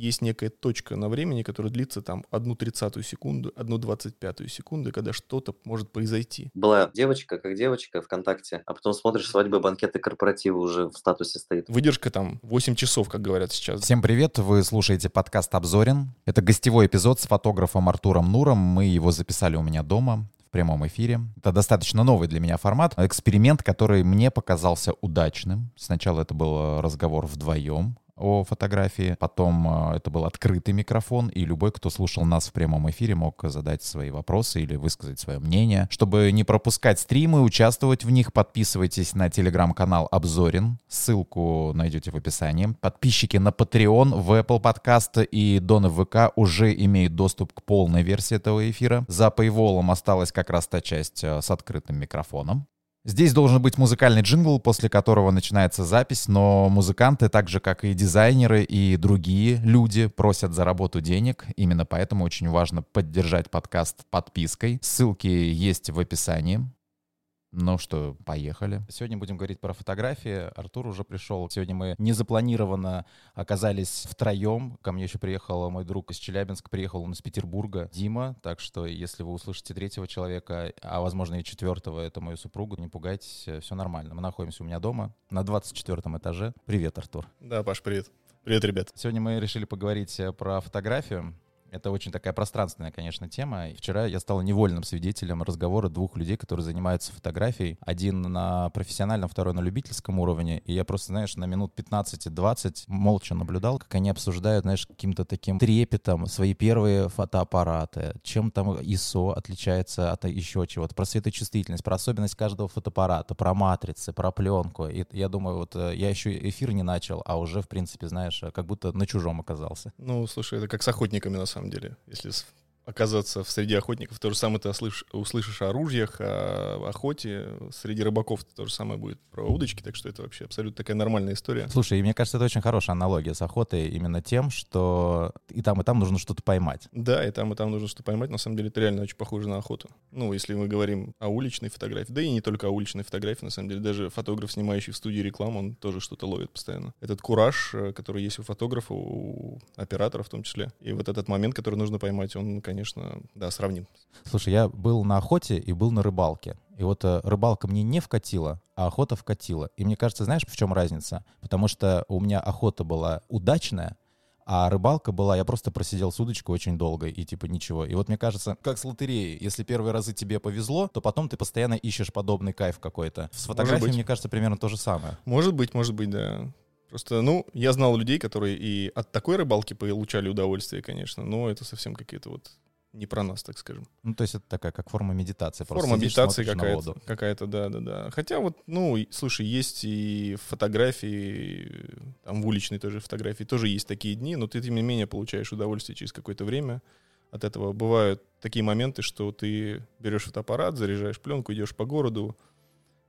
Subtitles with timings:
[0.00, 4.92] есть некая точка на времени, которая длится там одну тридцатую секунду, одну двадцать пятую секунду,
[4.92, 6.50] когда что-то может произойти.
[6.54, 11.68] Была девочка, как девочка ВКонтакте, а потом смотришь свадьбы, банкеты, корпоративы уже в статусе стоит.
[11.68, 13.82] Выдержка там 8 часов, как говорят сейчас.
[13.82, 16.12] Всем привет, вы слушаете подкаст «Обзорин».
[16.24, 18.58] Это гостевой эпизод с фотографом Артуром Нуром.
[18.58, 21.20] Мы его записали у меня дома в прямом эфире.
[21.36, 22.94] Это достаточно новый для меня формат.
[22.96, 25.70] Эксперимент, который мне показался удачным.
[25.76, 29.16] Сначала это был разговор вдвоем, о фотографии.
[29.18, 33.40] Потом э, это был открытый микрофон, и любой, кто слушал нас в прямом эфире, мог
[33.44, 35.88] задать свои вопросы или высказать свое мнение.
[35.90, 40.78] Чтобы не пропускать стримы, участвовать в них, подписывайтесь на телеграм-канал Обзорин.
[40.88, 42.74] Ссылку найдете в описании.
[42.80, 48.36] Подписчики на Patreon, в Apple Podcast и Доны ВК уже имеют доступ к полной версии
[48.36, 49.04] этого эфира.
[49.08, 52.66] За Paywall осталась как раз та часть э, с открытым микрофоном.
[53.04, 57.94] Здесь должен быть музыкальный джингл, после которого начинается запись, но музыканты, так же как и
[57.94, 61.46] дизайнеры и другие люди, просят за работу денег.
[61.56, 64.80] Именно поэтому очень важно поддержать подкаст подпиской.
[64.82, 66.60] Ссылки есть в описании.
[67.52, 68.82] Ну что, поехали.
[68.88, 70.50] Сегодня будем говорить про фотографии.
[70.56, 71.50] Артур уже пришел.
[71.50, 74.78] Сегодня мы незапланированно оказались втроем.
[74.82, 78.36] Ко мне еще приехал мой друг из Челябинска, приехал он из Петербурга, Дима.
[78.42, 82.86] Так что, если вы услышите третьего человека, а возможно и четвертого, это мою супругу, не
[82.86, 84.14] пугайтесь, все нормально.
[84.14, 86.54] Мы находимся у меня дома на 24 этаже.
[86.66, 87.26] Привет, Артур.
[87.40, 88.10] Да, Паш, привет.
[88.44, 88.90] Привет, ребят.
[88.94, 91.34] Сегодня мы решили поговорить про фотографию.
[91.70, 93.68] Это очень такая пространственная, конечно, тема.
[93.76, 97.78] Вчера я стал невольным свидетелем разговора двух людей, которые занимаются фотографией.
[97.80, 100.58] Один на профессиональном, второй на любительском уровне.
[100.60, 105.58] И я просто, знаешь, на минут 15-20 молча наблюдал, как они обсуждают, знаешь, каким-то таким
[105.58, 108.14] трепетом свои первые фотоаппараты.
[108.22, 110.94] Чем там ISO отличается от еще чего-то.
[110.94, 114.88] Про светочувствительность, про особенность каждого фотоаппарата, про матрицы, про пленку.
[114.88, 118.42] И я думаю, вот э, я еще эфир не начал, а уже, в принципе, знаешь,
[118.52, 119.92] как будто на чужом оказался.
[119.98, 121.96] Ну, слушай, это как с охотниками, на самом самом деле.
[122.06, 122.30] Если
[122.84, 127.48] оказаться в среде охотников, то же самое ты услышишь, услышишь о оружиях, о охоте.
[127.72, 131.34] Среди рыбаков то же самое будет про удочки, так что это вообще абсолютно такая нормальная
[131.34, 131.68] история.
[131.68, 135.80] Слушай, и мне кажется, это очень хорошая аналогия с охотой именно тем, что и там,
[135.80, 136.88] и там нужно что-то поймать.
[136.92, 138.30] Да, и там, и там нужно что-то поймать.
[138.30, 139.88] На самом деле это реально очень похоже на охоту.
[140.10, 143.50] Ну, если мы говорим о уличной фотографии, да и не только о уличной фотографии, на
[143.50, 146.94] самом деле даже фотограф, снимающий в студии рекламу, он тоже что-то ловит постоянно.
[147.00, 150.72] Этот кураж, э, который есть у фотографа, у оператора в том числе.
[150.80, 153.88] И вот этот момент, который нужно поймать, он, конечно, да, сравним.
[154.24, 156.56] Слушай, я был на охоте и был на рыбалке.
[156.78, 159.70] И вот э, рыбалка мне не вкатила, а охота вкатила.
[159.76, 161.24] И мне кажется, знаешь, в чем разница?
[161.40, 163.96] Потому что у меня охота была удачная,
[164.46, 167.84] а рыбалка была, я просто просидел с удочкой очень долго, и типа ничего.
[167.84, 171.36] И вот мне кажется, как с лотереей, если первые разы тебе повезло, то потом ты
[171.36, 173.30] постоянно ищешь подобный кайф какой-то.
[173.32, 175.18] С фотографией, мне кажется, примерно то же самое.
[175.24, 176.52] Может быть, может быть, да.
[176.90, 181.64] Просто, ну, я знал людей, которые и от такой рыбалки получали удовольствие, конечно, но это
[181.64, 182.50] совсем какие-то вот
[182.92, 183.86] не про нас, так скажем.
[184.02, 185.62] Ну, то есть это такая, как форма медитации.
[185.62, 188.10] Форма медитации какая-то, какая-то, да, да, да.
[188.10, 191.86] Хотя вот, ну, слушай, есть и фотографии,
[192.24, 195.52] там в уличной тоже фотографии тоже есть такие дни, но ты, тем не менее, получаешь
[195.52, 196.82] удовольствие через какое-то время
[197.30, 197.72] от этого.
[197.72, 202.36] Бывают такие моменты, что ты берешь фотоаппарат, заряжаешь пленку, идешь по городу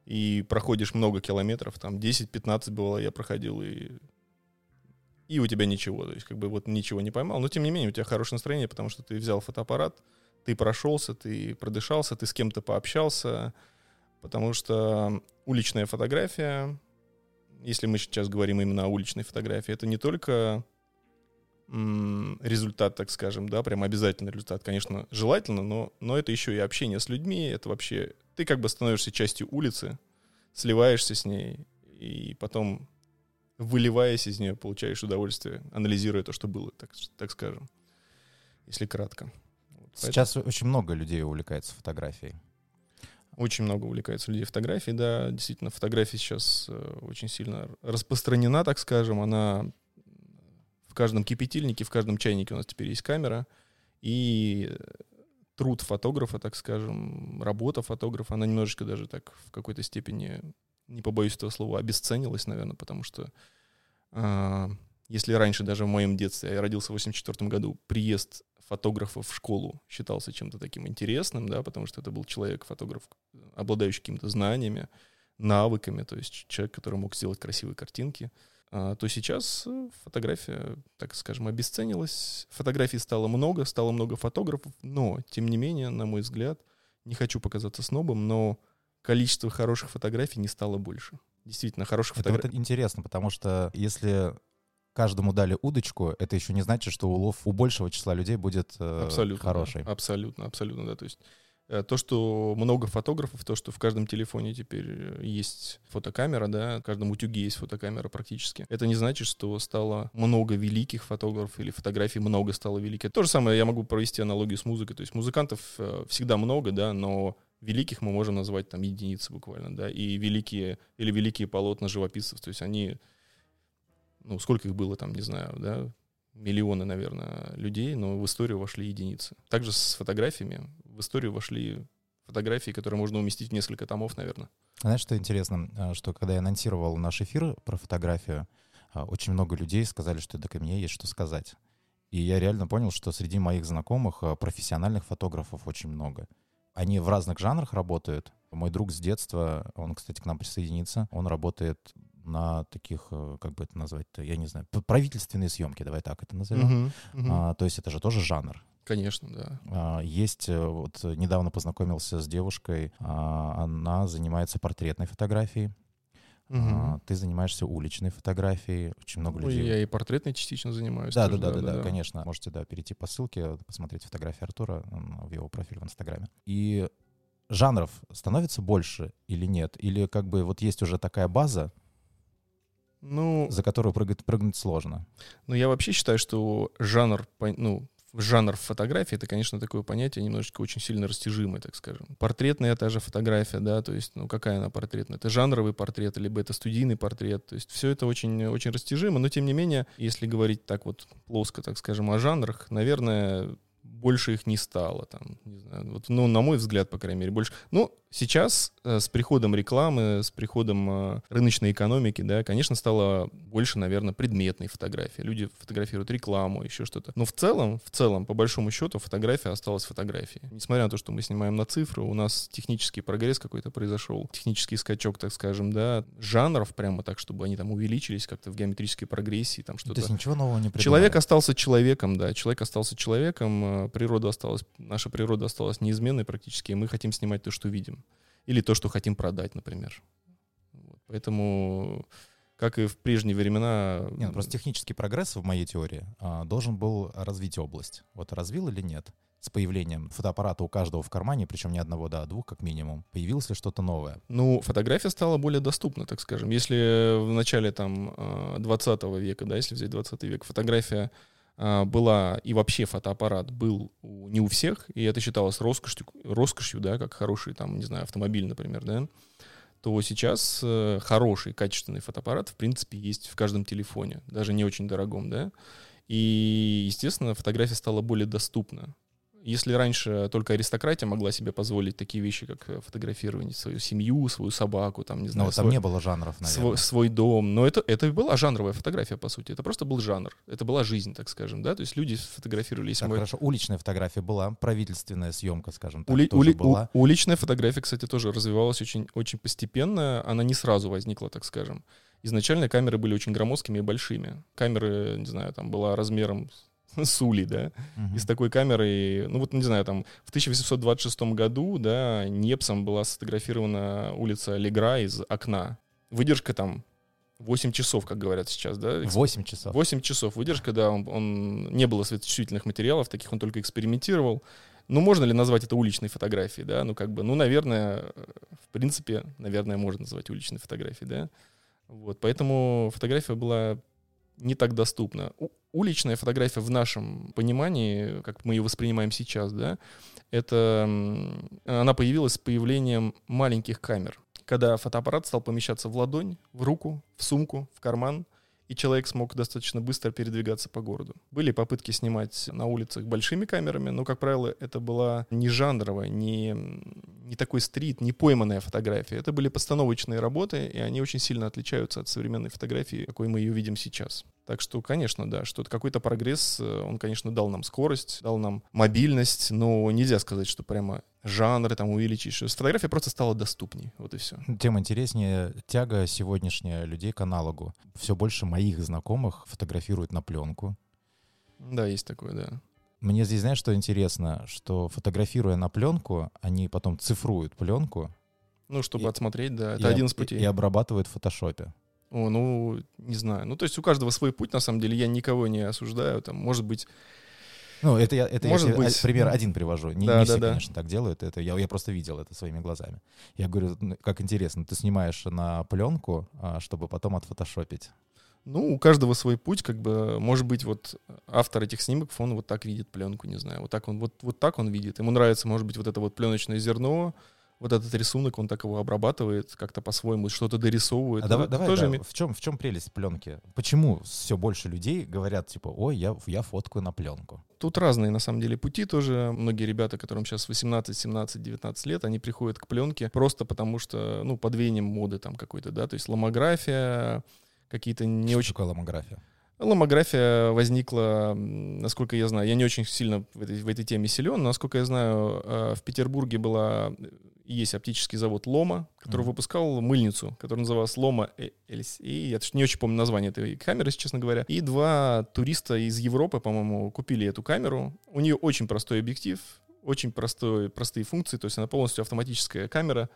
[0.05, 3.91] и проходишь много километров, там 10-15 бывало я проходил, и
[5.27, 7.71] и у тебя ничего, то есть как бы вот ничего не поймал, но тем не
[7.71, 10.03] менее у тебя хорошее настроение, потому что ты взял фотоаппарат,
[10.43, 13.53] ты прошелся, ты продышался, ты с кем-то пообщался,
[14.21, 16.77] потому что уличная фотография,
[17.61, 20.65] если мы сейчас говорим именно о уличной фотографии, это не только
[21.69, 26.99] результат, так скажем, да, прям обязательный результат, конечно, желательно, но, но это еще и общение
[26.99, 29.99] с людьми, это вообще, ты как бы становишься частью улицы,
[30.51, 31.67] сливаешься с ней,
[31.99, 32.89] и потом
[33.59, 37.69] выливаясь из нее, получаешь удовольствие, анализируя то, что было, так, так скажем,
[38.65, 39.31] если кратко.
[39.93, 40.47] Сейчас Поэтому...
[40.47, 42.33] очень много людей увлекается фотографией.
[43.37, 45.29] Очень много увлекается людей фотографией, да.
[45.29, 49.21] Действительно, фотография сейчас э, очень сильно распространена, так скажем.
[49.21, 49.71] Она
[50.87, 53.45] в каждом кипятильнике, в каждом чайнике у нас теперь есть камера.
[54.01, 54.75] И
[55.61, 60.41] труд фотографа, так скажем, работа фотографа, она немножечко даже так в какой-то степени
[60.87, 63.31] не побоюсь этого слова, обесценилась, наверное, потому что
[64.11, 64.69] э,
[65.07, 69.83] если раньше, даже в моем детстве, я родился в 84 году, приезд фотографа в школу
[69.87, 73.03] считался чем-то таким интересным, да, потому что это был человек-фотограф,
[73.53, 74.87] обладающий какими-то знаниями,
[75.37, 78.39] навыками, то есть человек, который мог сделать красивые картинки, а,
[78.71, 79.67] то сейчас
[80.03, 82.47] фотография, так скажем, обесценилась.
[82.49, 86.61] Фотографий стало много, стало много фотографов, но, тем не менее, на мой взгляд,
[87.05, 88.59] не хочу показаться снобом, но
[89.01, 91.19] количество хороших фотографий не стало больше.
[91.43, 92.47] Действительно, хороших фотографий.
[92.49, 94.33] Это интересно, потому что если
[94.93, 99.03] каждому дали удочку, это еще не значит, что улов у большего числа людей будет э,
[99.05, 99.43] Абсолютно.
[99.43, 99.83] хороший.
[99.83, 99.91] да.
[99.91, 100.95] Абсолютно, абсолютно, да.
[100.95, 101.23] То есть э,
[101.83, 106.83] то, что много фотографов, то, что в каждом телефоне теперь э, есть фотокамера, да, в
[106.83, 108.65] каждом утюге есть фотокамера практически.
[108.67, 113.11] Это не значит, что стало много великих фотографов или фотографий много стало великих.
[113.11, 114.95] То же самое я могу провести аналогию с музыкой.
[114.95, 119.75] То есть музыкантов э, всегда много, да, но великих мы можем назвать там единицы буквально,
[119.75, 122.97] да, и великие или великие полотна живописцев, то есть они,
[124.23, 125.91] ну, сколько их было там, не знаю, да,
[126.33, 129.35] миллионы, наверное, людей, но в историю вошли единицы.
[129.49, 131.85] Также с фотографиями в историю вошли
[132.25, 134.49] фотографии, которые можно уместить в несколько томов, наверное.
[134.81, 138.47] Знаешь, что интересно, А, что когда я анонсировал наш эфир про фотографию,
[138.93, 141.55] а, очень много людей сказали, что так и мне есть что сказать.
[142.09, 146.27] И я реально понял, что среди моих знакомых а, профессиональных фотографов очень много.
[146.73, 148.31] Они в разных жанрах работают.
[148.51, 151.93] Мой друг с детства, он, кстати, к нам присоединится, он работает
[152.23, 156.65] на таких, как бы это назвать-то, я не знаю, правительственные съемки, давай так это назовем.
[156.65, 157.31] Мгм, мгм.
[157.31, 158.63] А, то есть это же тоже жанр.
[158.91, 159.61] Конечно, да.
[159.69, 165.69] А, Есть, э, вот э, недавно познакомился с девушкой, а, она занимается портретной фотографией,
[166.49, 169.65] а, ты занимаешься уличной фотографией, очень много Ну, людей.
[169.65, 171.13] я и портретной частично занимаюсь.
[171.15, 172.25] Да, да, тоже, да, да, да, конечно.
[172.25, 176.27] Можете, да, перейти по ссылке, посмотреть фотографии Артура в его профиле в Инстаграме.
[176.45, 176.89] И
[177.47, 179.77] жанров становится больше или нет?
[179.79, 181.71] Или как бы вот есть уже такая база,
[182.99, 185.05] Ну, за которую прыгать, прыгнуть сложно?
[185.47, 190.81] Ну, я вообще считаю, что жанр, ну, жанр фотографии, это, конечно, такое понятие немножечко очень
[190.81, 192.07] сильно растяжимое, так скажем.
[192.19, 195.17] Портретная та же фотография, да, то есть, ну, какая она портретная?
[195.17, 199.29] Это жанровый портрет, либо это студийный портрет, то есть все это очень, очень растяжимо, но,
[199.29, 203.55] тем не менее, если говорить так вот плоско, так скажем, о жанрах, наверное,
[204.01, 207.31] больше их не стало, там, не знаю, вот, ну, на мой взгляд, по крайней мере,
[207.31, 207.53] больше.
[207.69, 213.79] Ну, сейчас э, с приходом рекламы, с приходом э, рыночной экономики, да, конечно, стало больше,
[213.79, 215.21] наверное, предметной фотографии.
[215.21, 217.11] Люди фотографируют рекламу, еще что-то.
[217.15, 220.43] Но в целом, в целом, по большому счету, фотография осталась фотографией.
[220.51, 224.77] Несмотря на то, что мы снимаем на цифры, у нас технический прогресс какой-то произошел, технический
[224.77, 229.61] скачок, так скажем, да, жанров прямо так, чтобы они там увеличились как-то в геометрической прогрессии,
[229.61, 230.01] там То что-то.
[230.01, 230.83] есть ничего нового не придумали?
[230.83, 236.71] Человек остался человеком, да, человек остался человеком, э, природа осталась, наша природа осталась неизменной практически,
[236.71, 238.03] и мы хотим снимать то, что видим.
[238.45, 240.01] Или то, что хотим продать, например.
[240.73, 240.99] Вот.
[241.07, 242.07] Поэтому,
[242.55, 244.07] как и в прежние времена...
[244.11, 248.03] Не, ну просто технический прогресс в моей теории а, должен был развить область.
[248.13, 249.09] Вот развил или нет?
[249.39, 253.05] С появлением фотоаппарата у каждого в кармане, причем не одного, да, а двух как минимум,
[253.11, 254.21] появилось ли что-то новое?
[254.27, 256.51] Ну, фотография стала более доступна, так скажем.
[256.51, 261.09] Если в начале там э, 20 века, да, если взять 20 век, фотография
[261.57, 267.13] была, и вообще фотоаппарат был не у всех, и это считалось роскошью, роскошью, да, как
[267.13, 269.07] хороший там, не знаю, автомобиль, например, да,
[269.81, 274.87] то сейчас э, хороший, качественный фотоаппарат, в принципе, есть в каждом телефоне, даже не очень
[274.87, 275.51] дорогом, да.
[276.07, 278.95] И, естественно, фотография стала более доступна.
[279.43, 284.51] Если раньше только аристократия могла себе позволить такие вещи, как э, фотографирование свою семью, свою
[284.51, 286.61] собаку, там, не Но знаю, там свой, не было жанров, наверное.
[286.61, 287.55] свой, свой дом.
[287.55, 289.51] Но это, это была жанровая фотография, по сути.
[289.53, 290.29] Это просто был жанр.
[290.45, 291.73] Это была жизнь, так скажем, да.
[291.73, 292.89] То есть люди фотографировали.
[292.89, 296.89] Если Так, мы- хорошо, уличная фотография была, правительственная съемка, скажем так, Ули- тоже ули- была.
[296.93, 300.23] у- уличная фотография, кстати, тоже развивалась очень, очень постепенно.
[300.25, 301.83] Она не сразу возникла, так скажем.
[302.23, 304.43] Изначально камеры были очень громоздкими и большими.
[304.53, 306.51] Камеры, не знаю, там была размером
[306.95, 307.71] с с улей, да.
[307.95, 308.15] Мгм.
[308.15, 313.03] И с такой камерой, ну вот, не знаю, там в 1826 году, да, Непсом была
[313.03, 315.77] сфотографирована улица Легра из окна.
[316.09, 316.83] Выдержка там
[317.39, 319.01] 8 часов, как говорят сейчас, да.
[319.05, 319.73] Восемь часов.
[319.73, 324.43] 8 часов выдержка, да, он, он- не было светочувствительных материалов, таких он только экспериментировал.
[324.87, 326.83] Ну, можно ли назвать это уличной фотографией, да?
[326.83, 328.03] Ну, как бы, ну, наверное,
[328.61, 331.29] в принципе, наверное, можно назвать уличной фотографией, да?
[331.87, 333.77] Вот, поэтому фотография была
[334.37, 335.31] не так доступна.
[335.73, 339.77] Уличная фотография в нашем понимании, как мы ее воспринимаем сейчас, да,
[340.29, 340.83] это
[341.65, 344.19] она появилась с появлением маленьких камер.
[344.45, 348.25] Когда фотоаппарат стал помещаться в ладонь, в руку, в сумку, в карман,
[348.67, 351.13] и человек смог достаточно быстро передвигаться по городу.
[351.29, 356.55] Были попытки снимать на улицах большими камерами, но, как правило, это была не жанровая, не,
[357.31, 359.15] не такой стрит, не пойманная фотография.
[359.15, 363.53] Это были постановочные работы, и они очень сильно отличаются от современной фотографии, какой мы ее
[363.53, 364.25] видим сейчас.
[364.45, 368.63] Так что, конечно, да, что какой-то прогресс, э, он, конечно, дал нам скорость, дал нам
[368.73, 372.33] мобильность, но нельзя сказать, что прямо жанры там увеличить.
[372.33, 374.37] что Фотография просто стала доступней, вот и все.
[374.59, 377.73] Тем интереснее тяга сегодняшняя людей к аналогу.
[377.95, 380.75] Все больше моих знакомых фотографируют на пленку.
[381.59, 382.61] Да, есть такое, да.
[383.01, 384.43] Мне здесь, знаешь, что интересно?
[384.47, 388.11] Что фотографируя на пленку, они потом цифруют пленку
[388.69, 390.39] Ну, чтобы И- отсмотреть, да, и это об- один из и- путей.
[390.39, 391.73] и обрабатывают в фотошопе.
[392.11, 393.45] О, ну, не знаю.
[393.47, 396.21] Ну, то есть у каждого свой путь, на самом деле, я никого не осуждаю.
[396.21, 396.87] Там, может быть,
[397.81, 399.01] Ну, это я, это Может я тебе быть.
[399.01, 399.89] пример один привожу.
[399.91, 400.49] Не, Да, не все, да.
[400.49, 401.23] конечно, так делают.
[401.23, 403.01] Это я, я просто видел это своими глазами.
[403.37, 407.89] Я говорю, ну, как интересно, ты снимаешь на пленку, а, чтобы потом отфотошопить.
[408.45, 410.95] Ну, у каждого свой путь, как бы, может быть, вот
[411.27, 414.39] автор этих снимков, он вот так видит пленку, не знаю, вот так он, вот, вот
[414.39, 414.99] так он видит.
[414.99, 417.13] Ему нравится, может быть, вот это вот пленочное зерно,
[417.61, 421.25] вот этот рисунок, он так его обрабатывает, как-то по-своему что-то дорисовывает.
[421.25, 423.39] А давай, давай, тоже да, в чем в чем прелесть пленки?
[423.53, 427.45] Почему все больше людей говорят типа, ой, я я фоткаю на пленку?
[427.59, 429.31] Тут разные, на самом деле, пути тоже.
[429.37, 434.23] Многие ребята, которым сейчас 18, 17, 19 лет, они приходят к пленке просто потому что,
[434.23, 437.23] ну, под веянием моды там какой-то, да, то есть ломография,
[437.71, 439.17] какие-то не Что очень такое ломография?
[439.59, 444.37] Ломография возникла, насколько я знаю, я не очень сильно в этой, в этой теме силен,
[444.37, 447.09] но, насколько я знаю, э, в Петербурге была, э,
[447.45, 449.29] есть оптический завод Лома, который Мгм.
[449.29, 451.29] выпускал мыльницу, которая называлась Лома
[451.67, 452.29] LC.
[452.29, 454.45] Я даже не очень помню название этой камеры, если честно говоря.
[454.47, 457.93] И два туриста из Европы, по-моему, купили эту камеру.
[458.07, 459.39] У нее очень простой объектив,
[459.83, 463.09] очень простой, простые функции, то есть она полностью автоматическая камера.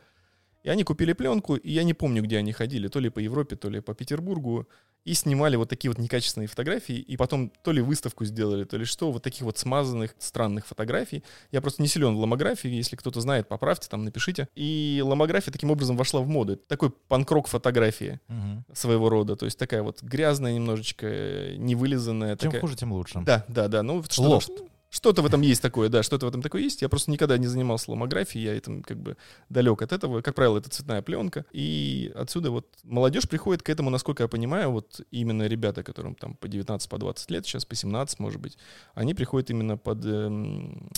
[0.66, 3.56] И они купили пленку, и я не помню, где они ходили, то ли по Европе,
[3.56, 4.68] то ли по Петербургу,
[5.04, 8.84] и снимали вот такие вот некачественные фотографии, и потом то ли выставку сделали, то ли
[8.86, 11.24] что, вот таких вот смазанных, странных фотографий.
[11.52, 14.48] Я просто не силен в ломографии, если кто-то знает, поправьте, там напишите.
[14.56, 16.54] И ломография таким образом вошла в моду.
[16.54, 18.66] Это такой панкрок фотографии Мгм.
[18.74, 22.38] своего рода, то есть такая вот грязная немножечко, э, невылизанная.
[22.38, 22.62] Чем такая...
[22.62, 23.22] хуже, тем лучше.
[23.24, 23.84] Да, да, да.
[23.84, 24.52] Ну, что-то, Лофт.
[24.96, 26.82] Что-то в этом есть такое, да, что-то в этом такое есть.
[26.82, 29.18] Я просто никогда не занимался ломографией, я этом как бы
[29.50, 30.22] далек от этого.
[30.22, 31.46] Как правило, это цветная пленка.
[31.52, 36.36] И отсюда вот молодежь приходит к этому, насколько я понимаю, вот именно ребята, которым там
[36.36, 38.58] по 19, по 20 лет, сейчас по 17, может быть,
[38.94, 40.90] они приходят именно под, эм,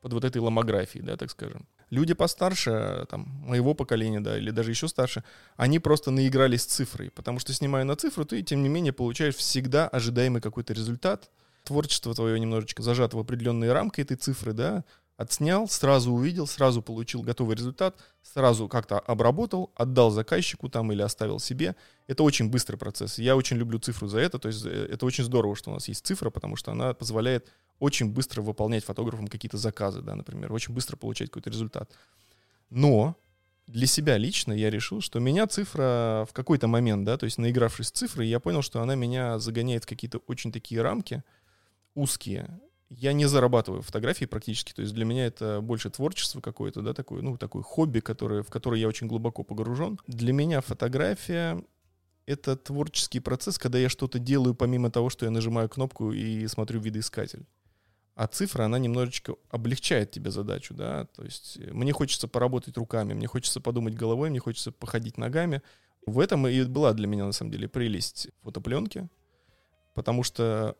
[0.00, 1.68] под вот этой ломографией, да, так скажем.
[1.90, 5.22] Люди постарше, там, моего поколения, да, или даже еще старше,
[5.56, 9.86] они просто наигрались цифрой, потому что, снимая на цифру, ты, тем не менее, получаешь всегда
[9.86, 11.30] ожидаемый какой-то результат.
[11.66, 14.84] Творчество твое немножечко зажато в определенные рамки этой цифры, да,
[15.16, 21.40] отснял, сразу увидел, сразу получил готовый результат, сразу как-то обработал, отдал заказчику там или оставил
[21.40, 21.74] себе.
[22.06, 23.18] Это очень быстрый процесс.
[23.18, 25.88] Я очень люблю цифру за это, то есть э, это очень здорово, что у нас
[25.88, 30.72] есть цифра, потому что она позволяет очень быстро выполнять фотографам какие-то заказы, да, например, очень
[30.72, 31.90] быстро получать какой-то результат.
[32.70, 33.16] Но
[33.66, 37.88] для себя лично я решил, что меня цифра в какой-то момент, да, то есть наигравшись
[37.88, 41.24] с цифрой, я понял, что она меня загоняет в какие-то очень такие рамки
[41.96, 42.60] узкие.
[42.88, 47.20] Я не зарабатываю фотографии практически, то есть для меня это больше творчество какое-то, да, такое,
[47.20, 49.98] ну, такое хобби, которое, в которое я очень глубоко погружен.
[50.06, 51.60] Для меня фотография—
[52.26, 56.78] это творческий процесс, когда я что-то делаю помимо того, что я нажимаю кнопку и смотрю
[56.80, 57.44] видоискатель.
[58.14, 63.14] А цифра, она немножечко облегчает тебе задачу, да, то есть э, мне хочется поработать руками,
[63.14, 65.60] мне хочется подумать головой, мне хочется походить ногами.
[66.06, 69.08] В этом и была для меня, на самом деле, прелесть фотопленки,
[69.92, 70.76] потому что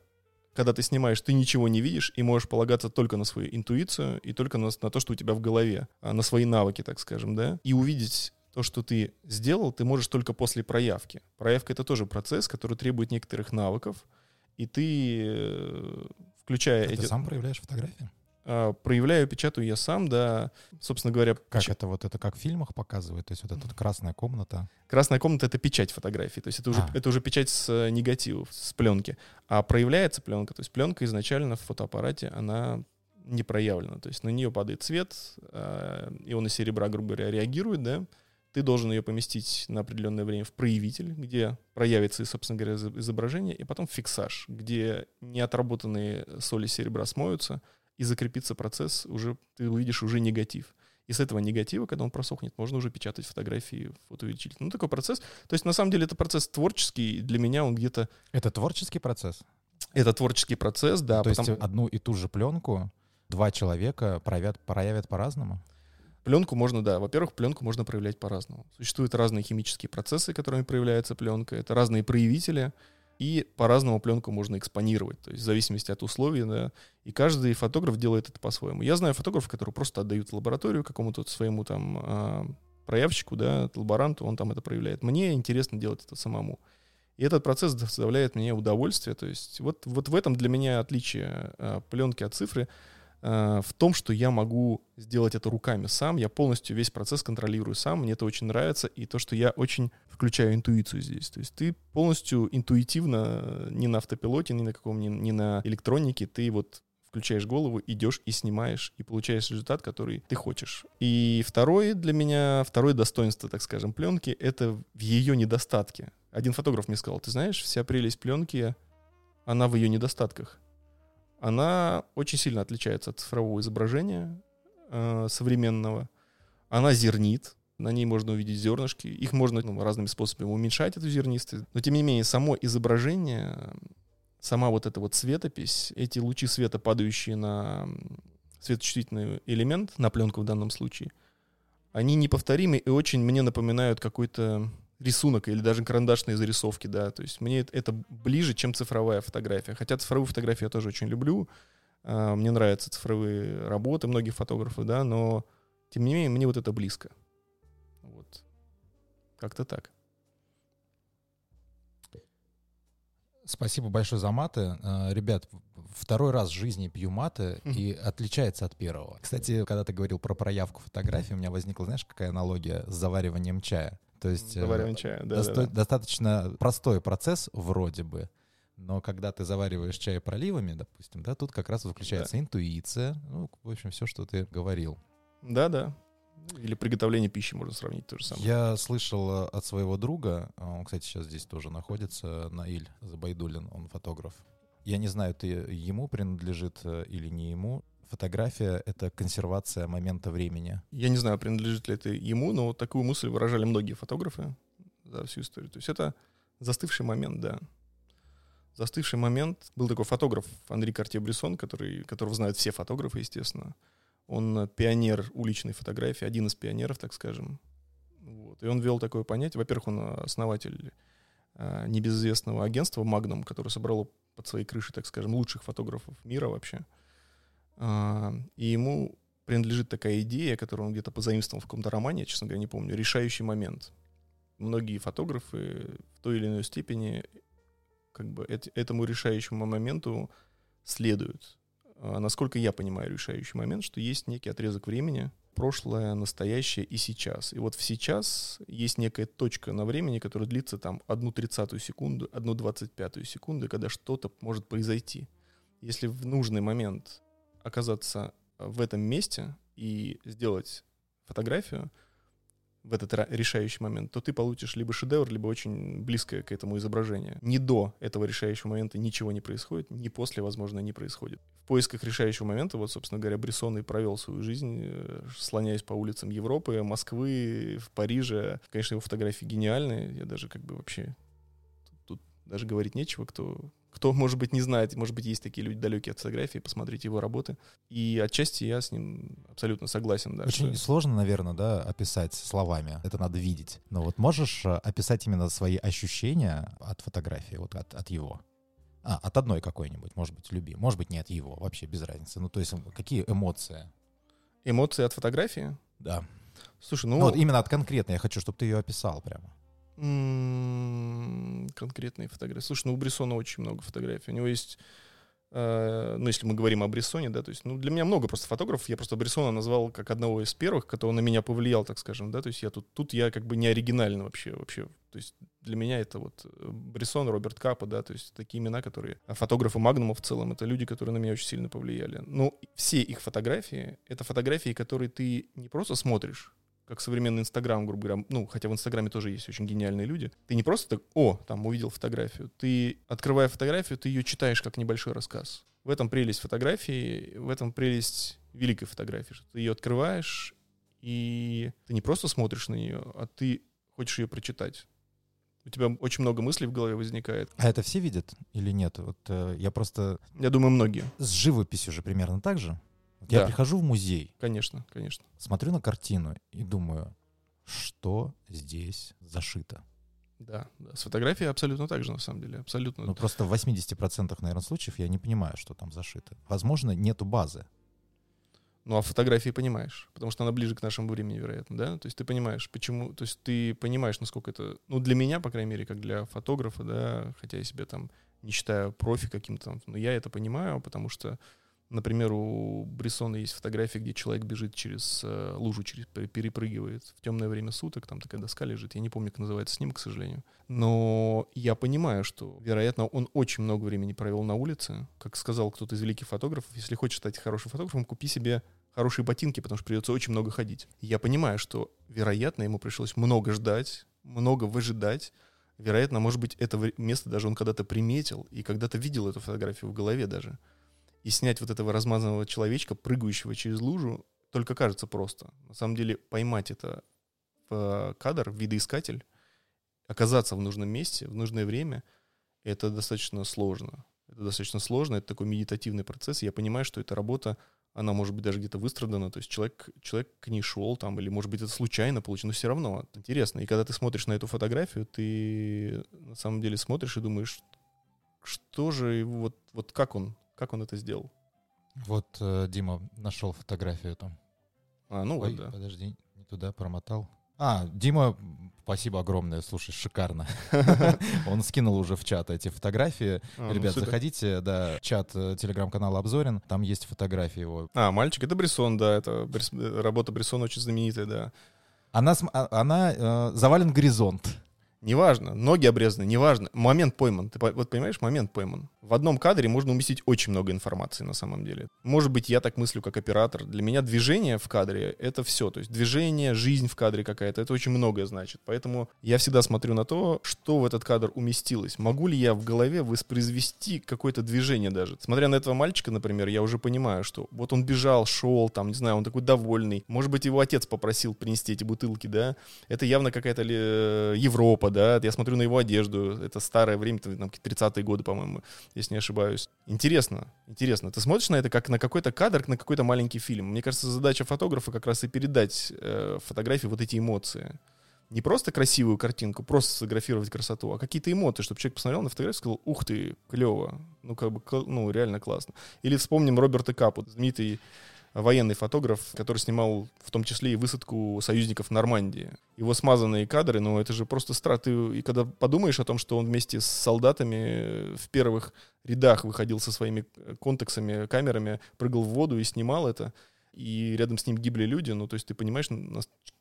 [0.57, 4.33] когда ты снимаешь, ты ничего не видишь и можешь полагаться только на свою интуицию и
[4.33, 7.37] только на, на то, что у тебя в голове, а, на свои навыки, так скажем,
[7.37, 11.23] да, и увидеть то, что ты сделал, ты можешь только после проявки.
[11.37, 14.05] Проявка— это тоже процесс, который требует некоторых навыков,
[14.57, 16.07] и ты, э,
[16.43, 17.03] включая А эти...
[17.03, 18.11] Ты сам проявляешь фотографии?
[18.49, 20.51] А, проявляю, печатаю я сам, да,
[20.81, 23.27] собственно говоря, Как печ- это вот это как в фильмах показывают?
[23.27, 24.69] То есть вот эта вот красная комната.
[24.87, 26.91] красная комната— это печать фотографий, то есть это уже, А.
[26.95, 29.17] это уже печать с э, негативов, с пленки.
[29.49, 32.83] А проявляется пленка, то есть пленка изначально в фотоаппарате, она
[33.25, 35.15] не проявлена, то есть на нее падает свет,
[35.51, 38.05] э, ионы серебра, грубо говоря, реагируют, да,
[38.53, 43.55] ты должен ее поместить на определенное время в проявитель, где проявится, собственно говоря, изо- изображение,
[43.55, 47.61] и потом в фиксаж, где неотработанные соли серебра смоются,
[47.99, 50.75] и закрепится процесс, уже ты увидишь уже негатив.
[51.07, 54.57] И с этого негатива, когда он просохнет, можно уже печатать фотографии фотоувеличитель.
[54.59, 55.21] Ну, такой процесс.
[55.21, 57.21] То есть, на самом деле, это процесс творческий.
[57.21, 58.09] Для меня он где-то...
[58.33, 59.41] Это творческий процесс?
[59.93, 61.23] Это творческий процесс, да.
[61.23, 62.91] То потому- есть одну и ту же пленку
[63.29, 65.61] два человека проявят, проявят по-разному?
[66.25, 66.99] Пленку можно, да.
[66.99, 68.67] Во-первых, пленку можно проявлять по-разному.
[68.77, 71.55] Существуют разные химические процессы, которыми проявляется пленка.
[71.55, 72.73] Это разные проявители.
[73.19, 75.21] И по-разному пленку можно экспонировать.
[75.23, 76.73] То есть в зависимости от условий, да.
[77.05, 78.83] И каждый фотограф делает это по-своему.
[78.83, 82.47] Я знаю фотографов, которые просто отдают лабораторию какому-то своему там а,
[82.85, 85.03] проявщику, да, лаборанту, он там это проявляет.
[85.03, 86.61] Мне интересно делать это самому.
[87.17, 89.15] И этот процесс доставляет мне удовольствие.
[89.15, 92.69] То есть вот, вот в этом для меня отличие а, пленки от цифры
[93.27, 98.01] в том, что я могу сделать это руками сам, я полностью весь процесс контролирую сам,
[98.01, 101.31] мне это очень нравится, и то, что я очень включаю интуицию здесь.
[101.31, 105.61] То есть ты полностью интуитивно, э, не на автопилоте, ни на каком, ни, ни на
[105.65, 110.85] электронике, ты вот включаешь голову, идешь и снимаешь, и получаешь результат, который ты хочешь.
[111.01, 116.13] И второе для меня, второе достоинство, так скажем, пленки, это в ее недостатке.
[116.31, 118.77] Один фотограф мне сказал, ты знаешь, вся прелесть пленки,
[119.47, 120.61] она в ее недостатках.
[121.47, 124.43] Она очень сильно отличается от цифрового изображения
[124.91, 126.09] э, современного.
[126.69, 129.07] Она зернит, на ней можно увидеть зернышки.
[129.07, 131.63] Их можно ну, разными способами уменьшать, эту зернистость.
[131.73, 133.75] Но, тем не менее, само изображение,
[134.41, 137.87] сама вот эта вот светопись, эти лучи света, падающие на
[138.59, 141.13] светочувствительный элемент, на пленку в данном случае,
[141.93, 147.41] они неповторимы и очень мне напоминают какой-то рисунок или даже карандашные зарисовки, да, то есть
[147.41, 149.75] мне это ближе, чем цифровая фотография.
[149.75, 151.49] Хотя цифровую фотографию я тоже очень люблю,
[152.03, 155.45] а, мне нравятся цифровые работы многих фотографов, да, но
[155.91, 157.11] тем не менее мне вот это близко.
[158.03, 158.43] Вот.
[159.39, 159.91] Как-то так.
[163.45, 164.77] Спасибо большое за маты.
[164.83, 165.49] А, ребят,
[165.97, 169.19] второй раз в жизни пью маты и отличается от первого.
[169.21, 173.61] Кстати, когда ты говорил про проявку фотографии, у меня возникла, знаешь, какая аналогия с завариванием
[173.61, 173.99] чая.
[174.21, 175.73] То есть э, чая, да, досто- да, да.
[175.73, 178.31] достаточно простой процесс вроде бы,
[178.77, 182.41] но когда ты завариваешь чай проливами, допустим, да, тут как раз включается Да.
[182.41, 184.99] интуиция, ну, в общем, все, что ты говорил.
[185.43, 185.95] Да, да.
[186.59, 188.47] Или приготовление пищи можно сравнить то же самое.
[188.47, 193.89] Я слышал э, от своего друга, он, кстати, сейчас здесь тоже находится, Наиль Забайдулин, он
[193.89, 194.35] фотограф.
[194.87, 197.85] Я не знаю, ты ему принадлежит э, или не ему.
[198.09, 200.81] Фотография— это консервация момента времени.
[200.93, 204.55] Я не знаю, принадлежит ли это ему, но вот такую мысль выражали многие фотографы
[205.03, 205.73] за всю историю.
[205.73, 206.15] То есть это
[206.61, 207.59] застывший момент, да.
[208.77, 209.73] Застывший момент.
[209.75, 213.75] Был такой фотограф Андрей Картье-Брессон, который, которого знают все фотографы, естественно.
[214.29, 217.59] Он пионер уличной фотографии, один из пионеров, так скажем.
[218.21, 218.63] Вот.
[218.63, 219.59] И он ввел такое понятие.
[219.59, 220.93] Во-первых, он основатель
[221.55, 226.85] э, небезызвестного агентства Magnum, которое собрало под своей крышей, так скажем, лучших фотографов мира вообще.
[227.77, 232.47] А, И ему принадлежит такая идея, которую он где-то позаимствовал в каком-то романе, я, честно
[232.47, 233.93] говоря, не помню, решающий момент.
[234.59, 237.25] Многие фотографы в той или иной степени
[238.13, 240.31] как бы эт- этому решающему моменту
[240.85, 241.59] следуют.
[241.97, 247.53] А, Насколько я понимаю решающий момент, что есть некий отрезок времени, прошлое, настоящее и сейчас.
[247.53, 252.29] И вот в сейчас есть некая точка на времени, которая длится там одну тридцатую секунду,
[252.31, 255.29] одну двадцать пятую секунду, когда что-то может произойти.
[255.81, 257.23] Если в нужный момент
[257.65, 260.85] оказаться в этом месте и сделать
[261.25, 261.91] фотографию
[262.87, 267.39] в этот решающий момент, то ты получишь либо шедевр, либо очень близкое к этому изображение.
[267.43, 271.41] Ни до этого решающего момента ничего не происходит, ни после, возможно, не происходит.
[271.65, 275.95] В поисках решающего момента, вот, собственно говоря, Брессон и провел свою жизнь, э, слоняясь по
[275.95, 278.61] улицам Европы, Москвы, в Париже.
[278.71, 280.15] Конечно, его фотографии гениальные.
[280.17, 281.17] Я даже как бы вообще...
[282.47, 283.59] Даже говорить нечего, кто,
[283.91, 287.21] кто, может быть, не знает, может быть, есть такие люди далекие от фотографии, посмотрите его
[287.21, 287.57] работы.
[287.89, 290.37] И отчасти я с ним абсолютно согласен.
[290.37, 293.01] Да, Очень что- сложно, наверное, да, описать словами.
[293.05, 293.81] Это надо видеть.
[293.91, 298.41] Но вот можешь э, описать именно свои ощущения от фотографии, вот от, от его?
[299.03, 300.75] А, от одной какой-нибудь, может быть, люби.
[300.77, 302.39] Может быть, не от его, вообще без разницы.
[302.41, 303.89] Ну, то есть, какие эмоции?
[304.65, 305.77] Эмоции от фотографии?
[305.99, 306.25] Да.
[306.81, 307.23] Слушай, Ну, ну...
[307.27, 308.15] вот именно от конкретной.
[308.15, 309.53] Я хочу, чтобы ты ее описал прямо.
[309.97, 312.67] Конкретные фотографии.
[312.67, 314.31] Слушай, ну у Брессона очень много фотографий.
[314.31, 314.79] У него есть...
[315.53, 318.47] э, ну, если мы говорим о Брессоне, да, то есть, ну, для меня много просто
[318.47, 318.89] фотографов.
[318.89, 322.43] Я просто Брессона назвал как одного из первых, который на меня повлиял, так скажем, да,
[322.43, 324.87] то есть я тут, тут я как бы не оригинальный вообще, вообще.
[325.11, 328.83] То есть для меня это вот э, Брессон, Роберт Капа, да, то есть такие имена,
[328.83, 329.19] которые...
[329.27, 332.23] А фотографы Магнума в целом, это люди, которые на меня очень сильно повлияли.
[332.27, 336.53] Ну, все их фотографии, это фотографии, которые ты не просто смотришь,
[336.87, 340.55] как современный Инстаграм, грубо говоря, ну, хотя в Инстаграме тоже есть очень гениальные люди, ты
[340.55, 345.13] не просто так, о, там, увидел фотографию, ты, открывая фотографию, ты ее читаешь как небольшой
[345.13, 345.65] рассказ.
[345.85, 350.55] В этом прелесть фотографии, в этом прелесть великой фотографии, что ты ее открываешь,
[351.01, 353.63] и ты не просто смотришь на нее, а ты
[353.97, 354.87] хочешь ее прочитать.
[355.65, 357.51] У тебя очень много мыслей в голове возникает.
[357.57, 358.99] А это все видят или нет?
[358.99, 361.03] Вот э, я просто Я думаю, многие.
[361.19, 362.79] с живописью же примерно так же.
[363.29, 363.47] Я Да.
[363.47, 365.25] прихожу в музей, Конечно, конечно.
[365.39, 367.15] смотрю на картину и думаю,
[367.65, 369.83] что здесь зашито.
[370.39, 370.95] Да, да.
[370.95, 372.59] С фотографией абсолютно так же, на самом деле.
[372.59, 373.05] Абсолютно.
[373.05, 376.37] Ну, просто в 80% наверное, случаев я не понимаю, что там зашито.
[376.49, 377.67] Возможно, нету базы.
[378.85, 381.99] Ну, а фотографии понимаешь, потому что она ближе к нашему времени, вероятно, да?
[381.99, 385.51] То есть ты понимаешь, почему, то есть ты понимаешь, насколько это, ну, для меня, по
[385.51, 388.11] крайней мере, как для фотографа, да, хотя я себя там
[388.43, 391.37] не считаю профи каким-то, но я это понимаю, потому что
[391.89, 397.49] Например, у Брессона есть фотография, где человек бежит через э, лужу, через, перепрыгивает в темное
[397.49, 398.97] время суток, там такая доска лежит.
[398.97, 400.43] Я не помню, как называется снимок, к сожалению.
[400.67, 405.07] Но я понимаю, что, вероятно, он очень много времени провел на улице.
[405.19, 409.61] Как сказал кто-то из великих фотографов, если хочешь стать хорошим фотографом, купи себе хорошие ботинки,
[409.61, 410.89] потому что придется очень много ходить.
[411.01, 415.33] Я понимаю, что, вероятно, ему пришлось много ждать, много выжидать.
[415.79, 419.95] Вероятно, может быть, это место даже он когда-то приметил и когда-то видел эту фотографию в
[419.95, 420.59] голове даже.
[421.27, 425.53] И снять вот этого размазанного человечка, прыгающего через лужу, только кажется просто.
[425.67, 427.03] На самом деле поймать это
[427.69, 429.25] в кадр, в видоискатель,
[430.07, 432.05] оказаться в нужном месте, в нужное время,
[432.63, 434.05] это достаточно сложно.
[434.29, 436.43] Это достаточно сложно, это такой медитативный процесс.
[436.43, 437.57] Я понимаю, что эта работа
[437.93, 441.29] она может быть даже где-то выстрадана, то есть человек, человек к ней шел там, или
[441.29, 443.59] может быть это случайно получилось, но все равно интересно.
[443.59, 447.59] И когда ты смотришь на эту фотографию, ты на самом деле смотришь и думаешь,
[448.45, 451.31] что же, вот, вот как он, как он это сделал?
[452.07, 454.37] Вот э, Дима нашел фотографию там.
[455.09, 455.71] А, ну Ой, вот, да.
[455.71, 457.29] подожди, не туда промотал.
[457.59, 458.37] А, Дима,
[458.83, 460.47] спасибо огромное, слушай, шикарно.
[461.47, 463.41] Он скинул уже в чат эти фотографии.
[463.57, 467.89] А, ну, Ребят, заходите, да, чат э, телеграм-канала Обзорин, там есть фотографии его.
[467.95, 471.53] А, мальчик, это Брессон, да, это э, работа Брессона очень знаменитая, да.
[472.13, 474.59] Она, а- она э, завален горизонт.
[475.01, 476.69] Неважно, ноги обрезаны, неважно.
[476.73, 477.51] Момент пойман.
[477.51, 478.89] Ты вот понимаешь, момент пойман.
[479.03, 481.87] В одном кадре можно уместить очень много информации на самом деле.
[482.03, 483.65] Может быть, я так мыслю как оператор.
[483.65, 485.71] Для меня движение в кадре— это все.
[485.71, 488.61] То есть движение, жизнь в кадре какая-то, это очень многое значит.
[488.65, 492.01] Поэтому я всегда смотрю на то, что в этот кадр уместилось.
[492.01, 495.17] Могу ли я в голове воспроизвести какое-то движение даже.
[495.21, 498.95] Смотря на этого мальчика, например, я уже понимаю, что вот он бежал, шел, там, не
[498.95, 500.05] знаю, он такой довольный.
[500.09, 502.57] Может быть, его отец попросил принести эти бутылки, да.
[502.89, 505.21] Это явно какая-то ли, э, Европа, да.
[505.23, 506.39] Я смотрю на его одежду.
[506.43, 508.63] Это старое время, там, там, 30-е годы, по-моему,
[508.95, 509.69] если не ошибаюсь.
[509.87, 511.13] Интересно, интересно.
[511.13, 513.67] Ты смотришь на это как на какой-то кадр, на какой-то маленький фильм.
[513.67, 517.79] Мне кажется, задача фотографа как раз и передать э, фотографии вот эти эмоции.
[518.31, 522.57] Не просто красивую картинку, просто сфотографировать красоту, а какие-то эмоции, чтобы человек посмотрел на фотографию
[522.57, 525.75] и сказал, ух ты, клево, ну как бы, ну реально классно.
[526.03, 527.79] Или вспомним Роберта Капу, знаменитый
[528.43, 532.51] военный фотограф, который снимал в том числе и высадку союзников в Нормандии.
[532.77, 534.91] Его смазанные кадры, ну это же просто страты.
[535.17, 539.91] И когда подумаешь о том, что он вместе с солдатами в первых рядах выходил со
[539.91, 540.25] своими
[540.61, 543.33] контексами, камерами, прыгал в воду и снимал это,
[543.77, 545.89] и рядом с ним гибли люди, ну то есть ты понимаешь,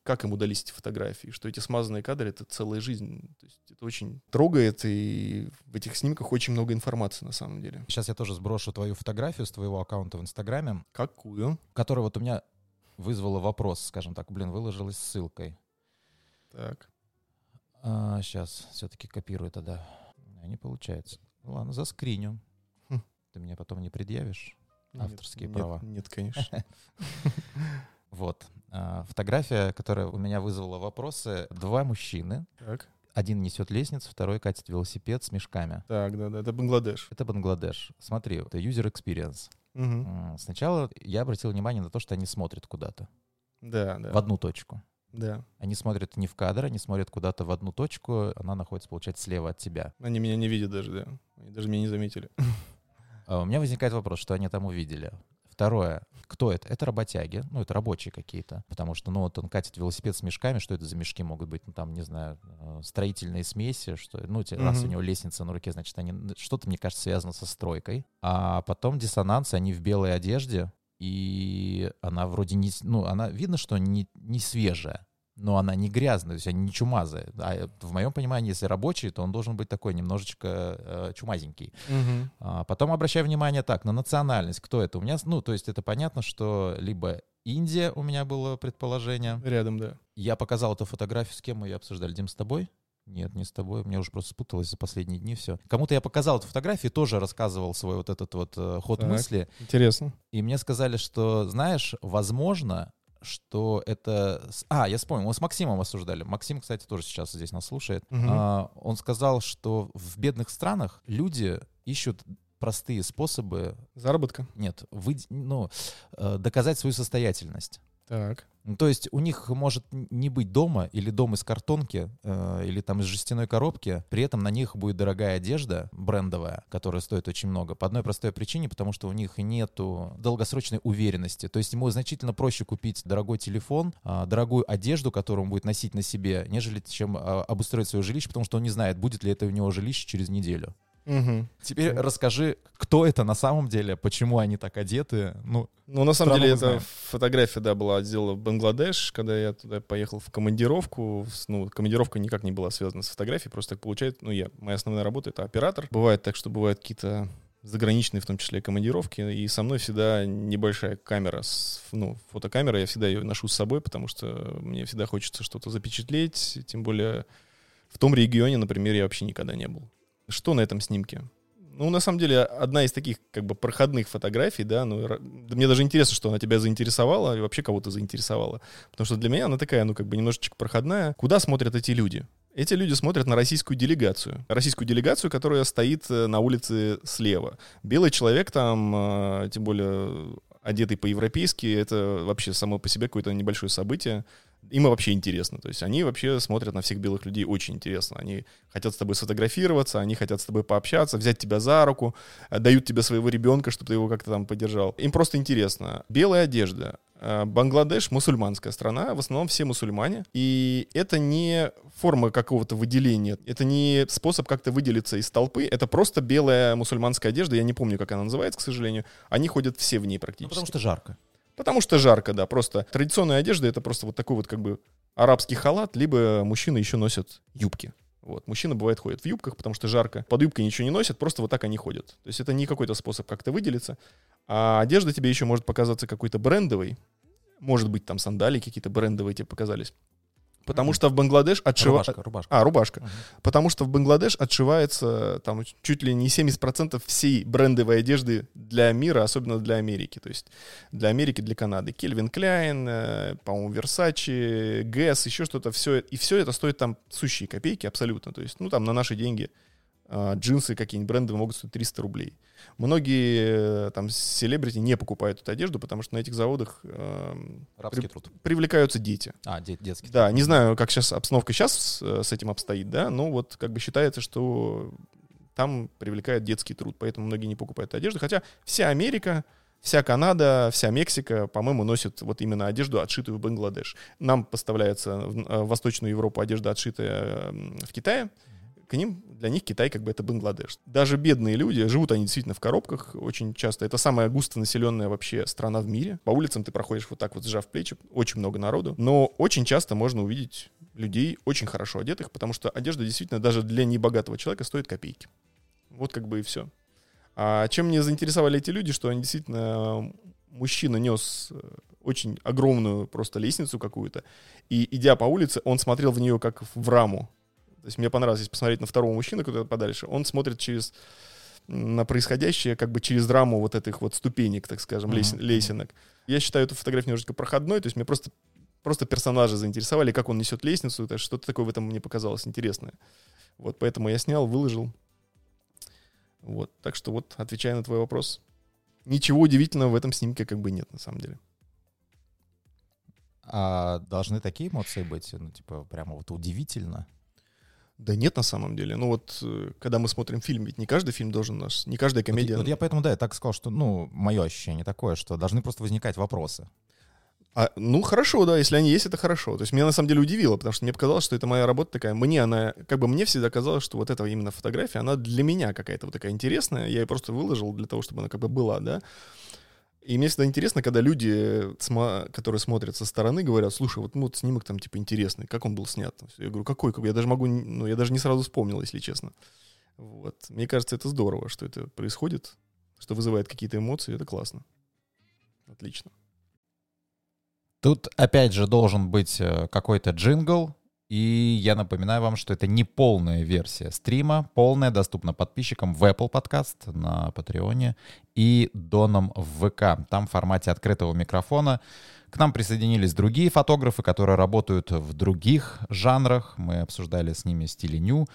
[0.04, 3.34] как ему дались эти фотографии, что эти смазанные кадры— это целая жизнь.
[3.39, 7.86] То есть это очень трогает, и в этих снимках очень много информации на самом деле.
[7.88, 11.58] Сейчас я тоже сброшу твою фотографию с твоего аккаунта в Инстаграме, Какую?
[11.73, 12.41] которая вот у меня
[12.97, 15.58] вызвала вопрос, скажем так, блин, выложилась ссылкой.
[16.51, 16.89] Так.
[18.23, 19.88] сейчас все-таки копирую тогда.
[20.43, 21.19] А, Не получается.
[21.43, 22.39] Ладно, заскриню.
[22.89, 23.01] Хм.
[23.32, 24.58] Ты мне потом не предъявишь?
[24.99, 25.79] Авторские Нет, права.
[25.84, 26.63] Нет, конечно.
[28.12, 28.45] Вот.
[28.71, 31.47] А, Фотография, которая у меня вызвала вопросы.
[31.49, 32.45] Два мужчины.
[32.60, 32.88] Так.
[33.13, 35.84] Один несет лестницу, второй катит велосипед с мешками.
[35.88, 37.08] Так, да, да, это Бангладеш.
[37.12, 37.91] Это Бангладеш.
[37.99, 39.49] Смотри, это user experience.
[39.73, 43.08] М, Сначала я обратил внимание на то, что они смотрят куда-то,
[43.62, 44.12] Да, да.
[44.12, 44.81] в одну точку.
[45.12, 45.43] Да.
[45.60, 49.49] Они смотрят не в кадр, они смотрят куда-то в одну точку, она находится, получается, слева
[49.51, 49.93] от тебя.
[50.01, 51.08] Они меня не видят даже, да.
[51.38, 52.29] Они даже меня не заметили.
[53.28, 55.12] А У меня возникает вопрос, что они там увидели.
[55.50, 56.68] Второе, кто это?
[56.68, 58.64] Это работяги, ну, это рабочие какие-то.
[58.68, 61.66] Потому что, ну, вот он катит велосипед с мешками, что это за мешки могут быть?
[61.66, 65.54] Ну, там, не знаю, э, строительные смеси, что, ну, те- раз у него лестница на
[65.54, 68.06] руке, значит, они, что-то, мне кажется, связано со стройкой.
[68.22, 73.78] А потом диссонанс, они в белой одежде, и она вроде не, ну, она, видно, что
[73.78, 75.08] не, не свежая.
[75.36, 77.28] Но она не грязная, то есть они не чумазые.
[77.38, 80.48] А в моем понимании, если рабочий, то он должен быть такой немножечко
[80.80, 81.74] э, чумазенький.
[81.89, 82.32] Мгм.
[82.39, 84.62] А, Потом обращаю внимание так, на национальность.
[84.62, 84.98] Кто это?
[84.98, 89.41] У меня, ну, то есть это понятно, что либо Индия у меня было предположение.
[89.43, 89.98] Рядом, да.
[90.15, 92.13] Я показал эту фотографию, с кем мы ее обсуждали?
[92.13, 92.69] Дим, с тобой?
[93.06, 93.84] Нет, не с тобой.
[93.84, 95.60] Мне уже просто спуталось за последние дни все.
[95.67, 99.10] Кому-то я показал эту фотографию, тоже рассказывал свой вот этот вот э, ход Так.
[99.10, 99.48] мысли.
[99.60, 100.12] Интересно.
[100.32, 102.91] И мне сказали, что, знаешь, возможно,
[103.26, 104.50] что это...
[104.70, 106.24] А, я вспомнил, мы с Максимом обсуждали.
[106.24, 108.04] Максим, кстати, тоже сейчас здесь нас слушает.
[108.10, 108.28] Мгм.
[108.32, 112.24] А, он сказал, что в бедных странах люди ищут
[112.60, 114.48] простые способы, Заработка.
[114.56, 115.70] нет, выд- ну,
[116.18, 117.80] э, доказать свою состоятельность.
[118.08, 118.46] Так.
[118.65, 122.82] Ну, То есть у них может не быть дома или дом из картонки э, или
[122.82, 127.48] там из жестяной коробки, при этом на них будет дорогая одежда брендовая, которая стоит очень
[127.48, 127.76] много.
[127.76, 131.48] По одной простой причине, потому что у них нету долгосрочной уверенности.
[131.48, 135.94] То есть ему значительно проще купить дорогой телефон, а, дорогую одежду, которую он будет носить
[135.94, 139.32] на себе, нежели чем а, обустроить свое жилище, потому что он не знает, будет ли
[139.32, 140.74] это у него жилище через неделю.
[141.06, 141.48] Мгм.
[141.62, 142.02] Теперь Ну.
[142.02, 145.36] расскажи, кто это на самом деле, почему они так одеты.
[145.44, 146.78] Ну, Ну, на самом деле, знаем.
[146.78, 151.28] эта фотография, да, была сделана в Бангладеш, когда я туда поехал в командировку.
[151.48, 154.20] Ну, командировка никак не была связана с фотографией, просто так получается.
[154.24, 155.88] Ну, я, моя основная работа— это оператор.
[155.91, 157.30] Бывает так, что бывают какие-то
[157.62, 162.86] заграничные, в том числе, командировки, и со мной всегда небольшая камера, с, ну, фотокамера, я
[162.86, 167.26] всегда ее ношу с собой, потому что мне всегда хочется что-то запечатлеть, тем более
[167.89, 169.89] в том регионе, например, я вообще никогда не был.
[170.28, 171.22] Что на этом снимке?
[171.78, 175.82] Ну, на самом деле, одна из таких, как бы, проходных фотографий, да, ну, мне даже
[175.82, 178.62] интересно, что она тебя заинтересовала и вообще кого-то заинтересовала.
[178.92, 181.14] Потому что для меня она такая, ну, как бы, немножечко проходная.
[181.16, 182.26] Куда смотрят эти люди?
[182.54, 184.46] Эти люди смотрят на российскую делегацию.
[184.48, 187.58] Российскую делегацию, которая стоит э, на улице слева.
[187.84, 193.70] Белый человек там, э, тем более одетый по-европейски, это вообще само по себе какое-то небольшое
[193.70, 194.24] событие.
[194.71, 195.60] Им вообще интересно.
[195.60, 198.17] То есть они вообще смотрят на всех белых людей очень интересно.
[198.19, 202.15] Они хотят с тобой сфотографироваться, они хотят с тобой пообщаться, взять тебя за руку,
[202.49, 204.91] э, дают тебе своего ребенка, чтобы ты его как-то там поддержал.
[204.97, 206.04] Им просто интересно.
[206.10, 206.99] Белая одежда.
[207.21, 210.25] Э, Бангладеш мусульманская страна, в основном все мусульмане.
[210.34, 216.19] И это не форма какого-то выделения, это не способ как-то выделиться из толпы, это просто
[216.21, 219.06] белая мусульманская одежда, я не помню, как она называется, к сожалению.
[219.30, 220.49] Они ходят все в ней ну, практически.
[220.49, 221.17] потому что жарко.
[221.56, 224.80] Потому что жарко, да, просто традиционная одежда это просто вот такой вот как бы
[225.15, 227.94] арабский халат, либо мужчины еще носят юбки.
[228.22, 228.48] Вот.
[228.48, 230.26] Мужчины, бывает, ходят в юбках, потому что жарко.
[230.30, 232.08] Под юбкой ничего не носят, просто вот так они ходят.
[232.24, 233.98] То есть это не какой-то способ как-то выделиться.
[234.48, 236.98] А одежда тебе еще может показаться какой-то брендовой.
[237.60, 239.94] Может быть, там сандалии какие-то брендовые тебе показались.
[240.65, 241.99] Потому что в Бангладеш отшива...
[241.99, 242.60] Рубашка, рубашка.
[242.60, 242.99] А, рубашка.
[243.01, 243.10] Мгм.
[243.41, 249.23] Потому что в Бангладеш отшивается там чуть ли не 70% всей брендовой одежды для мира,
[249.23, 250.19] особенно для Америки.
[250.19, 250.47] То есть
[250.91, 251.91] для Америки, для Канады.
[251.91, 255.71] Кельвин Кляйн, э, по-моему, Версачи, Гэс, еще что-то.
[255.71, 258.34] Все, и все это стоит там сущие копейки абсолютно.
[258.34, 259.51] То есть, ну, там на наши деньги
[260.12, 262.38] джинсы какие-нибудь брендовые могут стоить 300 рублей.
[262.78, 268.04] Многие э, там селебрити не покупают эту одежду, потому что на этих заводах эм, Рабский
[268.04, 268.30] при- труд.
[268.44, 269.34] привлекаются дети.
[269.46, 270.10] А, де- детский.
[270.10, 273.80] Да, не знаю, как сейчас обстановка сейчас с этим обстоит, да, но вот как бы
[273.80, 274.94] считается, что
[275.56, 278.20] там привлекает детский труд, поэтому многие не покупают одежду.
[278.20, 279.44] Хотя вся Америка,
[279.82, 283.96] вся Канада, вся Мексика, по-моему, носит вот именно одежду, отшитую в Бангладеш.
[284.20, 288.30] Нам поставляется в э, Восточную Европу одежда, отшитая м, в Китае.
[288.88, 290.80] К ним, для них Китай как бы это Бангладеш.
[290.86, 293.86] Даже бедные люди, живут они действительно в коробках очень часто.
[293.86, 296.19] Это самая густонаселенная вообще страна в мире.
[296.24, 298.95] По улицам ты проходишь вот так вот, сжав плечи, очень много народу.
[298.98, 303.86] Но очень часто можно увидеть людей очень хорошо одетых, потому что одежда действительно даже для
[303.86, 305.28] небогатого человека стоит копейки.
[305.89, 306.69] Вот как бы и все.
[307.36, 310.13] А чем меня заинтересовали эти люди, что они действительно
[310.48, 311.60] мужчина нес э,
[312.02, 314.24] очень огромную просто лестницу какую-то,
[314.69, 317.30] и идя по улице, он смотрел в нее как в раму.
[317.86, 320.91] То есть мне понравилось, посмотреть на второго мужчину, который подальше, он смотрит через
[321.67, 325.45] на происходящее как бы через раму вот этих вот ступенек, так скажем, лесен- мгм.
[325.45, 325.93] лесенок.
[326.26, 328.32] Я считаю эту фотографию немножечко проходной, то есть мне просто
[328.82, 332.93] просто персонажи заинтересовали, как он несет лестницу, это что-то такое в этом мне показалось интересное.
[333.60, 334.91] Вот, поэтому я снял, выложил.
[336.41, 338.41] Вот, так что вот, отвечая на твой вопрос,
[339.06, 341.39] ничего удивительного в этом снимке как бы нет, на самом деле.
[343.43, 345.32] А должны такие эмоции быть?
[345.34, 347.06] Ну, типа, прямо вот удивительно.
[347.97, 348.97] Да нет, на самом деле.
[348.97, 352.23] Ну вот, э, когда мы смотрим фильм, ведь не каждый фильм должен нас, не каждая
[352.23, 352.58] Вот, комедия...
[352.58, 355.84] вот я поэтому, да, я так сказал, что, ну, мое ощущение такое, что должны просто
[355.84, 356.67] возникать вопросы.
[357.58, 359.55] А, ну, хорошо, да, если они есть, это хорошо.
[359.55, 361.93] То есть меня на самом деле удивило, потому что мне показалось, что это моя работа
[361.93, 362.13] такая.
[362.13, 365.71] Мне она, как бы мне всегда казалось, что вот эта именно фотография, она для меня
[365.71, 366.89] какая-то вот такая интересная.
[366.89, 369.01] Я ее просто выложил для того, чтобы она как бы была, да.
[370.06, 374.24] И мне всегда интересно, когда люди, сма- которые смотрят со стороны, говорят, слушай, вот, ну,
[374.24, 376.15] вот снимок там типа интересный, как он был снят?
[376.38, 376.94] Я говорю, какой?
[377.04, 379.32] Я даже могу, ну, я даже не сразу вспомнил, если честно.
[379.98, 380.36] Вот.
[380.50, 382.56] Мне кажется, это здорово, что это происходит,
[383.00, 384.63] что вызывает какие-то эмоции, это классно.
[385.65, 386.12] Отлично.
[387.80, 390.76] Тут, опять же, должен быть э, какой-то джингл,
[391.10, 394.50] и я напоминаю вам, что это не полная версия стрима.
[394.56, 397.96] Полная доступна подписчикам в Apple Podcast, на Патреоне
[398.34, 400.08] и донам в ВК.
[400.10, 401.80] Там в формате открытого микрофона.
[402.32, 406.56] К нам присоединились другие фотографы, которые работают в других жанрах.
[406.58, 408.28] Мы обсуждали с ними стили ню,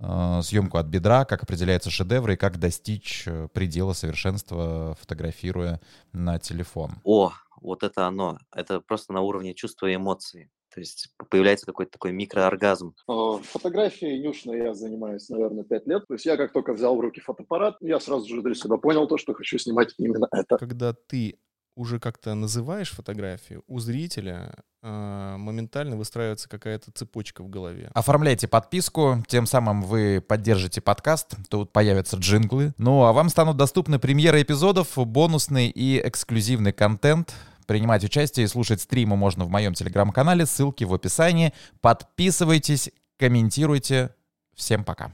[0.00, 5.80] э, съемку от бедра, как определяются шедевры и как достичь э, предела совершенства, фотографируя
[6.12, 6.92] на телефон.
[7.04, 8.38] О, вот это оно.
[8.50, 10.50] Это просто на уровне чувства и эмоций.
[10.74, 12.94] То есть появляется какой-то такой микрооргазм.
[13.06, 16.06] А, Фотографией нюшно я занимаюсь, наверное, пять лет.
[16.06, 19.06] То есть я как только взял в руки фотоаппарат, я сразу же для себя понял
[19.06, 20.56] то, что хочу снимать именно это.
[20.58, 21.38] когда ты
[21.78, 24.52] уже как-то называешь фотографию, у зрителя
[24.82, 27.90] э, моментально выстраивается какая-то цепочка в голове.
[27.94, 32.74] Оформляйте подписку, тем самым вы поддержите подкаст, тут появятся джинглы.
[32.78, 37.32] Ну а вам станут доступны премьеры эпизодов, бонусный и эксклюзивный контент.
[37.68, 41.52] Принимать участие и слушать стримы можно в моем телеграм-канале, ссылки в описании.
[41.82, 44.14] Подписывайтесь, комментируйте.
[44.54, 45.12] Всем пока.